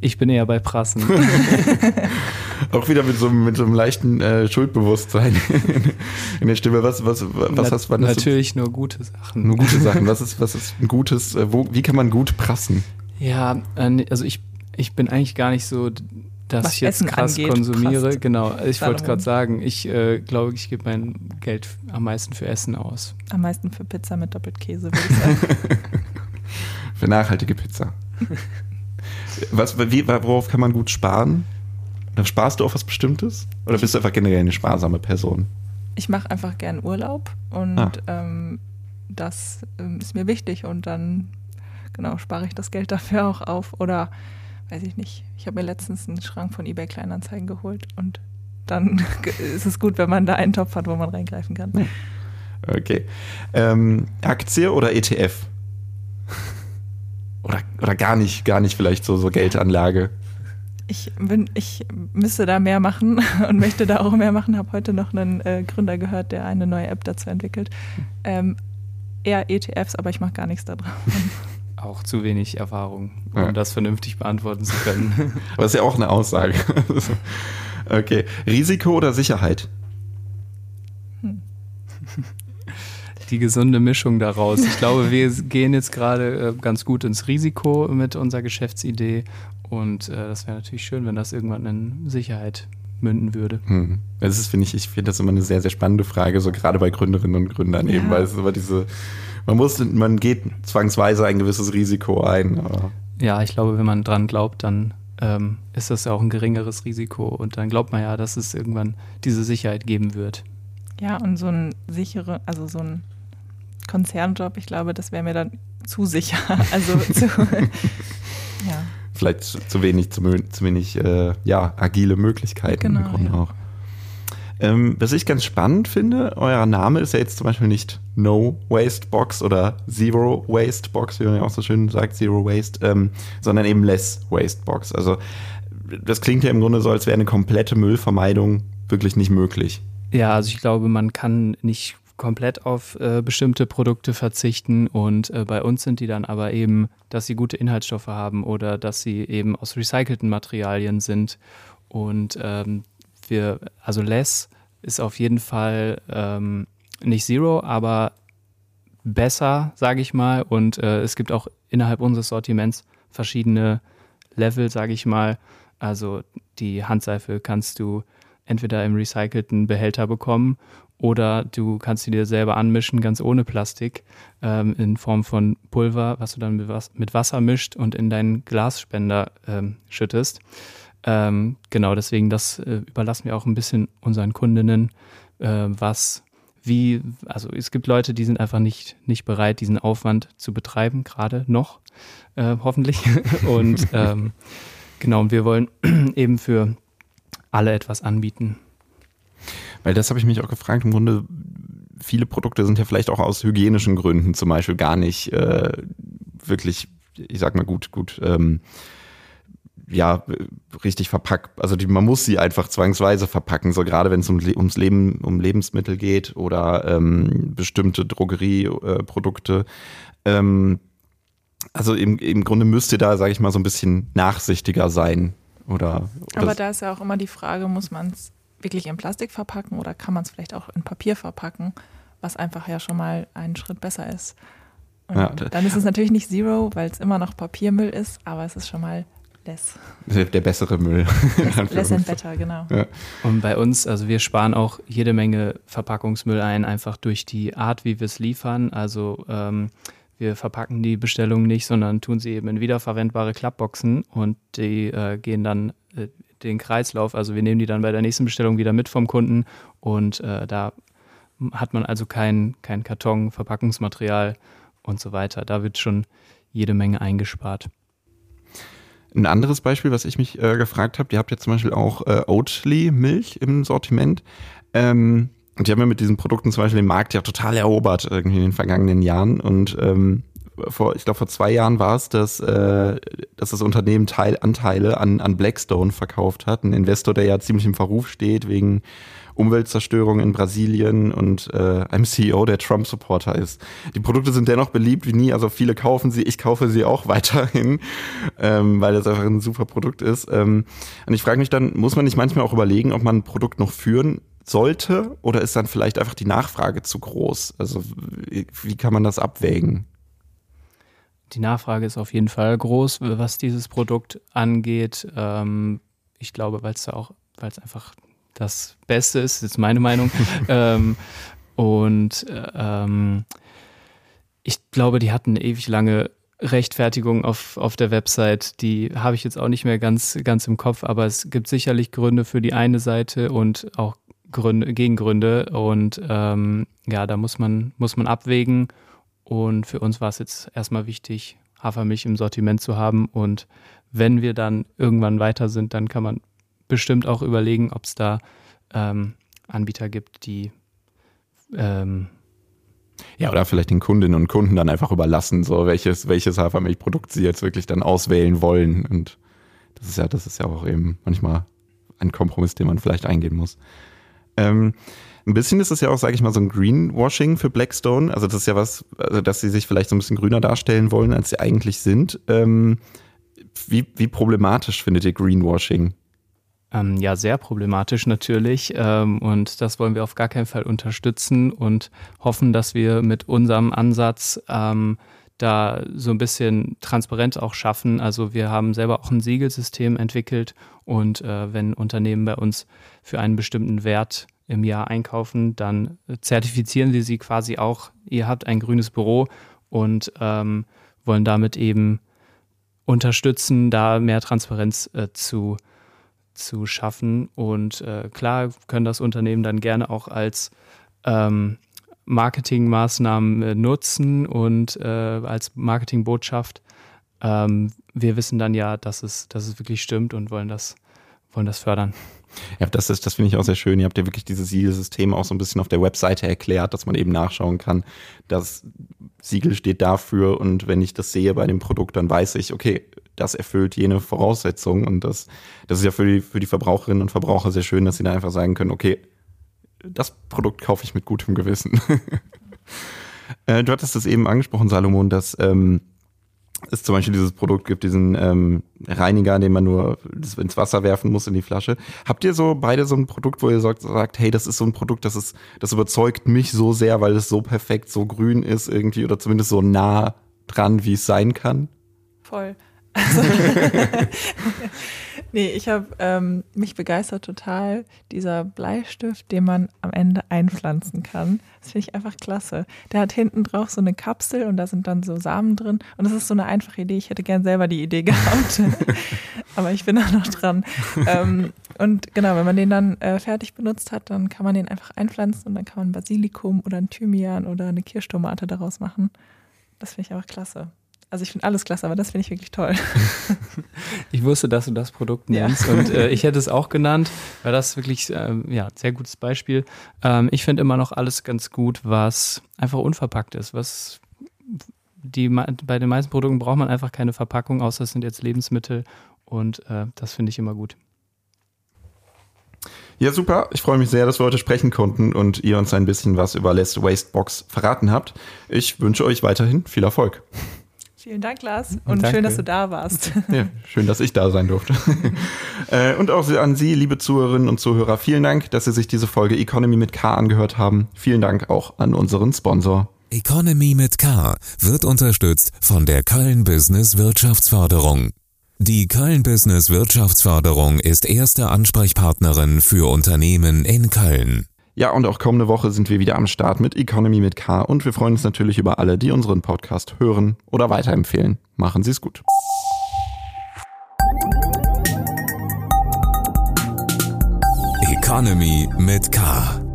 [0.00, 1.02] Ich bin eher bei Prassen.
[2.72, 5.34] Auch wieder mit so, mit so einem leichten äh, Schuldbewusstsein
[6.40, 6.82] in der Stimme.
[6.82, 7.98] Was, was, was Na, hast du?
[7.98, 9.46] Natürlich nur gute Sachen.
[9.46, 10.06] Nur gute Sachen.
[10.06, 12.84] Was ist, was ist ein gutes, äh, wo, wie kann man gut prassen?
[13.18, 14.42] Ja, äh, also ich,
[14.76, 15.90] ich bin eigentlich gar nicht so,
[16.48, 18.06] dass Was ich jetzt Essen krass angeht, konsumiere.
[18.08, 22.32] passt Genau, ich wollte gerade sagen, ich äh, glaube, ich gebe mein Geld am meisten
[22.34, 23.14] für Essen aus.
[23.30, 25.38] Am meisten für Pizza mit Doppelkäse, würde ich sagen.
[26.94, 27.92] Für nachhaltige Pizza.
[29.50, 31.44] Was, wie, worauf kann man gut sparen?
[32.14, 33.46] Oder Sparst du auf was Bestimmtes?
[33.66, 35.46] Oder bist du einfach generell eine sparsame Person?
[35.98, 37.90] ich mache einfach gern Urlaub und Ah.
[38.06, 38.58] ähm,
[39.08, 41.28] das ähm, ist mir wichtig und dann
[41.94, 44.10] genau spare ich das Geld dafür auch auf oder
[44.70, 45.24] weiß ich nicht.
[45.36, 48.20] Ich habe mir letztens einen Schrank von eBay Kleinanzeigen geholt und
[48.66, 49.04] dann
[49.54, 51.88] ist es gut, wenn man da einen Topf hat, wo man reingreifen kann.
[52.66, 53.06] Okay.
[53.52, 55.46] Ähm, Aktie oder ETF?
[57.46, 60.10] oder, oder gar nicht, gar nicht vielleicht so, so Geldanlage.
[60.88, 64.56] Ich bin, ich müsste da mehr machen und möchte da auch mehr machen.
[64.56, 67.70] Habe heute noch einen äh, Gründer gehört, der eine neue App dazu entwickelt.
[68.24, 68.56] Ähm,
[69.22, 70.92] eher ETFs, aber ich mache gar nichts da drauf.
[71.86, 73.52] Auch zu wenig Erfahrung, um Ja.
[73.52, 75.32] das vernünftig beantworten zu können.
[75.54, 76.54] Aber das ist ja auch eine Aussage.
[77.88, 78.24] okay.
[78.46, 79.68] Risiko oder Sicherheit?
[83.30, 84.64] Die gesunde Mischung daraus.
[84.64, 89.24] Ich glaube, wir gehen jetzt gerade äh, ganz gut ins Risiko mit unserer Geschäftsidee
[89.68, 92.68] und äh, das wäre natürlich schön, wenn das irgendwann in Sicherheit
[93.00, 93.60] münden würde.
[93.66, 93.98] Hm.
[94.20, 96.78] Das ist, finde ich, ich finde das immer eine sehr, sehr spannende Frage, so gerade
[96.78, 98.10] bei Gründerinnen und Gründern eben, Ja.
[98.10, 98.86] weil es immer diese,
[99.46, 102.58] man muss, man geht zwangsweise ein gewisses Risiko ein.
[102.58, 106.30] Aber Ja, ich glaube, wenn man dran glaubt, dann ähm, ist das ja auch ein
[106.30, 110.44] geringeres Risiko und dann glaubt man ja, dass es irgendwann diese Sicherheit geben wird.
[111.00, 113.02] Ja, und so ein sichere, also so ein
[113.88, 115.52] Konzernjob, ich glaube, das wäre mir dann
[115.86, 116.38] zu sicher.
[116.72, 117.26] Also zu,
[118.66, 118.82] ja.
[119.14, 123.38] vielleicht zu, zu wenig, zu, zu wenig, äh, ja, agile Möglichkeiten im Genau, Grunde ja.
[123.38, 123.54] auch.
[124.58, 128.58] Ähm, was ich ganz spannend finde, euer Name ist ja jetzt zum Beispiel nicht No
[128.68, 132.84] Waste Box oder Zero Waste Box, wie man ja auch so schön sagt, Zero Waste,
[132.86, 133.10] ähm,
[133.42, 134.92] sondern eben Less Waste Box.
[134.92, 135.18] Also
[136.02, 139.82] das klingt ja im Grunde so, als wäre eine komplette Müllvermeidung wirklich nicht möglich.
[140.10, 145.44] Ja, also ich glaube, man kann nicht komplett auf äh, bestimmte Produkte verzichten und äh,
[145.44, 149.24] bei uns sind die dann aber eben, dass sie gute Inhaltsstoffe haben oder dass sie
[149.24, 151.38] eben aus recycelten Materialien sind
[151.88, 152.84] und ähm,
[153.30, 154.48] wir, also less
[154.82, 156.66] ist auf jeden Fall ähm,
[157.02, 158.12] nicht zero, aber
[159.04, 163.80] besser, sage ich mal und äh, es gibt auch innerhalb unseres Sortiments verschiedene
[164.34, 165.38] Level, sage ich mal.
[165.78, 166.22] Also
[166.58, 168.02] die Handseife kannst du
[168.44, 170.56] entweder im recycelten Behälter bekommen
[170.98, 174.02] oder du kannst sie dir selber anmischen, ganz ohne Plastik,
[174.40, 178.08] ähm, in Form von Pulver, was du dann mit, Was- mit Wasser mischt und in
[178.08, 180.40] deinen Glasspender ähm, schüttest.
[181.02, 184.90] Ähm, genau, deswegen, das äh, überlassen wir auch ein bisschen unseren Kundinnen,
[185.38, 186.24] äh, was,
[186.62, 191.04] wie, also es gibt Leute, die sind einfach nicht, nicht bereit, diesen Aufwand zu betreiben,
[191.04, 191.80] gerade noch,
[192.34, 192.98] äh, hoffentlich.
[193.46, 194.32] und ähm,
[194.98, 195.68] genau, und wir wollen
[196.16, 196.76] eben für
[197.50, 198.56] alle etwas anbieten.
[199.82, 200.84] Weil das habe ich mich auch gefragt.
[200.84, 201.24] Im Grunde,
[202.00, 205.72] viele Produkte sind ja vielleicht auch aus hygienischen Gründen zum Beispiel gar nicht äh,
[206.44, 208.60] wirklich, ich sag mal gut, gut, ähm,
[209.88, 210.24] ja,
[210.84, 211.62] richtig verpackt.
[211.62, 215.20] Also die, man muss sie einfach zwangsweise verpacken, so gerade wenn es um, ums Leben,
[215.22, 219.64] um Lebensmittel geht oder ähm, bestimmte Drogerieprodukte.
[220.24, 220.80] Äh, ähm,
[221.72, 225.34] also im, im Grunde müsst ihr da, sage ich mal, so ein bisschen nachsichtiger sein.
[225.68, 228.96] Oder, oder Aber da ist ja auch immer die Frage, muss man es wirklich in
[228.96, 231.72] Plastik verpacken oder kann man es vielleicht auch in Papier verpacken,
[232.20, 234.36] was einfach ja schon mal einen Schritt besser ist.
[235.08, 238.18] Und Ja, da- dann ist es natürlich nicht Zero, weil es immer noch Papiermüll ist,
[238.24, 239.04] aber es ist schon mal
[239.46, 239.74] less.
[240.06, 241.06] der bessere Müll.
[241.36, 242.66] Less, less and better, genau.
[243.22, 247.84] Und bei uns, also wir sparen auch jede Menge Verpackungsmüll ein, einfach durch die Art,
[247.84, 248.72] wie wir es liefern.
[248.72, 249.70] Also ähm,
[250.18, 255.18] wir verpacken die Bestellung nicht, sondern tun sie eben in wiederverwendbare Klappboxen und die äh,
[255.18, 256.08] gehen dann äh,
[256.42, 257.14] den Kreislauf.
[257.14, 259.44] Also wir nehmen die dann bei der nächsten Bestellung wieder mit vom Kunden
[259.80, 260.72] und äh, da
[261.52, 264.36] hat man also kein, kein Karton, Verpackungsmaterial
[264.82, 265.44] und so weiter.
[265.44, 266.06] Da wird schon
[266.52, 267.68] jede Menge eingespart.
[269.16, 272.06] Ein anderes Beispiel, was ich mich äh, gefragt habe, ihr habt ja zum Beispiel auch
[272.06, 274.22] äh, Oatly-Milch im Sortiment.
[274.74, 278.36] Ähm, die haben ja mit diesen Produkten zum Beispiel den Markt ja total erobert irgendwie
[278.36, 279.40] in den vergangenen Jahren.
[279.40, 280.22] Und ähm,
[280.68, 282.96] vor, ich glaube vor zwei Jahren war es, dass, äh,
[283.36, 286.64] dass das Unternehmen Teilanteile an, an Blackstone verkauft hat.
[286.64, 288.82] Ein Investor, der ja ziemlich im Verruf steht wegen
[289.36, 293.64] Umweltzerstörung in Brasilien und äh, einem CEO, der Trump-Supporter ist.
[293.94, 297.06] Die Produkte sind dennoch beliebt wie nie, also viele kaufen sie, ich kaufe sie auch
[297.08, 297.80] weiterhin,
[298.38, 300.28] ähm, weil das einfach ein super Produkt ist.
[300.30, 300.64] Ähm,
[301.06, 303.60] und ich frage mich dann, muss man nicht manchmal auch überlegen, ob man ein Produkt
[303.60, 307.54] noch führen sollte oder ist dann vielleicht einfach die Nachfrage zu groß?
[307.58, 307.82] Also
[308.30, 309.86] wie, kann man das abwägen?
[311.32, 315.08] Die Nachfrage ist auf jeden Fall groß, was dieses Produkt angeht.
[315.16, 315.80] Ähm,
[316.18, 317.94] ich glaube, weil es da auch, weil es einfach
[318.36, 320.10] das Beste ist, ist meine Meinung.
[320.48, 320.96] ähm,
[321.56, 323.24] und ähm,
[324.42, 328.60] ich glaube, die hatten ewig lange Rechtfertigung auf, auf der Website.
[328.60, 331.90] Die habe ich jetzt auch nicht mehr ganz, ganz im Kopf, aber es gibt sicherlich
[331.92, 333.96] Gründe für die eine Seite und auch
[334.30, 335.46] Gründe, Gegengründe.
[335.46, 338.68] Und ähm, ja, da muss man, muss man abwägen.
[339.24, 343.06] Und für uns war es jetzt erstmal wichtig, Hafermilch im Sortiment zu haben.
[343.06, 343.48] Und
[343.92, 346.20] wenn wir dann irgendwann weiter sind, dann kann man
[346.68, 348.18] bestimmt auch überlegen, ob es da
[348.74, 349.14] ähm,
[349.48, 350.52] Anbieter gibt, die
[351.56, 352.08] ähm,
[353.18, 357.22] ja, oder vielleicht den Kundinnen und Kunden dann einfach überlassen, so welches, welches Hafermilchprodukt sie
[357.22, 358.86] jetzt wirklich dann auswählen wollen.
[358.86, 359.18] Und
[359.74, 361.46] das ist ja, das ist ja auch eben manchmal
[361.98, 363.58] ein Kompromiss, den man vielleicht eingehen muss.
[364.36, 364.74] Ähm,
[365.26, 368.14] ein bisschen ist es ja auch, sage ich mal, so ein Greenwashing für Blackstone.
[368.14, 370.92] Also das ist ja was, also dass sie sich vielleicht so ein bisschen grüner darstellen
[370.92, 372.20] wollen, als sie eigentlich sind.
[372.28, 372.78] Ähm,
[373.66, 375.94] wie, wie problematisch findet ihr Greenwashing?
[376.76, 378.72] Ähm, ja, sehr problematisch natürlich.
[378.76, 383.28] Ähm, und das wollen wir auf gar keinen Fall unterstützen und hoffen, dass wir mit
[383.28, 384.98] unserem Ansatz ähm,
[385.38, 388.00] da so ein bisschen Transparenz auch schaffen.
[388.00, 392.66] Also wir haben selber auch ein Siegelsystem entwickelt und äh, wenn Unternehmen bei uns
[393.02, 397.90] für einen bestimmten Wert im Jahr einkaufen, dann zertifizieren sie sie quasi auch.
[398.08, 399.26] Ihr habt ein grünes Büro
[399.68, 400.64] und ähm,
[401.04, 402.00] wollen damit eben
[402.84, 405.56] unterstützen, da mehr Transparenz äh, zu
[406.36, 407.28] zu schaffen.
[407.34, 410.50] Und äh, klar können das Unternehmen dann gerne auch als
[411.04, 411.58] ähm,
[412.04, 416.62] Marketingmaßnahmen äh, nutzen und äh, als Marketingbotschaft.
[417.20, 420.76] Ähm, wir wissen dann ja, dass es, dass es wirklich stimmt und wollen das,
[421.32, 421.94] wollen das fördern.
[422.58, 423.78] Ja, das ist, das finde ich auch sehr schön.
[423.78, 426.86] Ihr habt ja wirklich dieses Siegelsystem auch so ein bisschen auf der Webseite erklärt, dass
[426.86, 427.84] man eben nachschauen kann.
[428.28, 428.64] Das
[429.22, 432.86] Siegel steht dafür und wenn ich das sehe bei dem Produkt, dann weiß ich, okay,
[433.16, 434.86] das erfüllt jene Voraussetzungen.
[434.86, 435.26] Und das,
[435.66, 438.12] das ist ja für die, für die Verbraucherinnen und Verbraucher sehr schön, dass sie da
[438.12, 439.00] einfach sagen können, okay,
[439.82, 441.80] das Produkt kaufe ich mit gutem Gewissen.
[443.46, 445.80] äh, du hattest es eben angesprochen, Salomon, dass ähm,
[446.70, 449.98] es zum Beispiel dieses Produkt gibt, diesen ähm, Reiniger, den man nur
[450.36, 451.76] ins Wasser werfen muss in die Flasche.
[452.06, 454.64] Habt ihr so beide so ein Produkt, wo ihr sagt, sagt, hey, das ist so
[454.64, 458.42] ein Produkt, das ist, das überzeugt mich so sehr, weil es so perfekt, so grün
[458.42, 460.14] ist irgendwie oder zumindest so nah
[460.46, 461.68] dran, wie es sein kann?
[462.22, 462.56] Voll.
[462.92, 463.22] Also,
[465.36, 471.40] nee, ich habe ähm, mich begeistert total dieser Bleistift, den man am Ende einpflanzen kann.
[471.60, 472.64] Das finde ich einfach klasse.
[472.90, 475.80] Der hat hinten drauf so eine Kapsel und da sind dann so Samen drin.
[475.98, 476.96] Und das ist so eine einfache Idee.
[476.96, 478.62] Ich hätte gern selber die Idee gehabt.
[479.56, 480.64] Aber ich bin da noch dran.
[481.06, 484.68] Ähm, und genau, wenn man den dann äh, fertig benutzt hat, dann kann man den
[484.68, 489.10] einfach einpflanzen und dann kann man Basilikum oder ein Thymian oder eine Kirschtomate daraus machen.
[489.78, 490.68] Das finde ich einfach klasse.
[491.08, 492.74] Also ich finde alles klasse, aber das finde ich wirklich toll.
[494.12, 495.72] ich wusste, dass du das Produkt nennst ja.
[495.72, 497.10] und äh, ich hätte es auch genannt,
[497.44, 499.64] weil das wirklich ähm, ja sehr gutes Beispiel.
[500.02, 504.00] Ähm, ich finde immer noch alles ganz gut, was einfach unverpackt ist, was
[504.96, 508.82] die bei den meisten Produkten braucht man einfach keine Verpackung, außer es sind jetzt Lebensmittel
[509.24, 510.76] und äh, das finde ich immer gut.
[512.98, 513.48] Ja, super.
[513.52, 516.34] Ich freue mich sehr, dass wir heute sprechen konnten und ihr uns ein bisschen was
[516.34, 518.14] über Less Waste Box verraten habt.
[518.48, 520.22] Ich wünsche euch weiterhin viel Erfolg.
[521.06, 521.76] Vielen Dank, Lars.
[521.84, 522.16] Und Danke.
[522.16, 523.12] schön, dass du da warst.
[523.28, 524.74] Ja, schön, dass ich da sein durfte.
[525.68, 529.08] Äh, und auch an Sie, liebe Zuhörerinnen und Zuhörer, vielen Dank, dass Sie sich diese
[529.08, 530.86] Folge Economy mit K angehört haben.
[530.94, 532.88] Vielen Dank auch an unseren Sponsor.
[533.10, 538.10] Economy mit K wird unterstützt von der Köln Business Wirtschaftsförderung.
[538.58, 544.46] Die Köln Business Wirtschaftsförderung ist erste Ansprechpartnerin für Unternehmen in Köln.
[544.78, 547.86] Ja, und auch kommende Woche sind wir wieder am Start mit Economy mit K und
[547.86, 551.38] wir freuen uns natürlich über alle, die unseren Podcast hören oder weiterempfehlen.
[551.56, 552.22] Machen Sie es gut.
[557.90, 559.65] Economy mit K.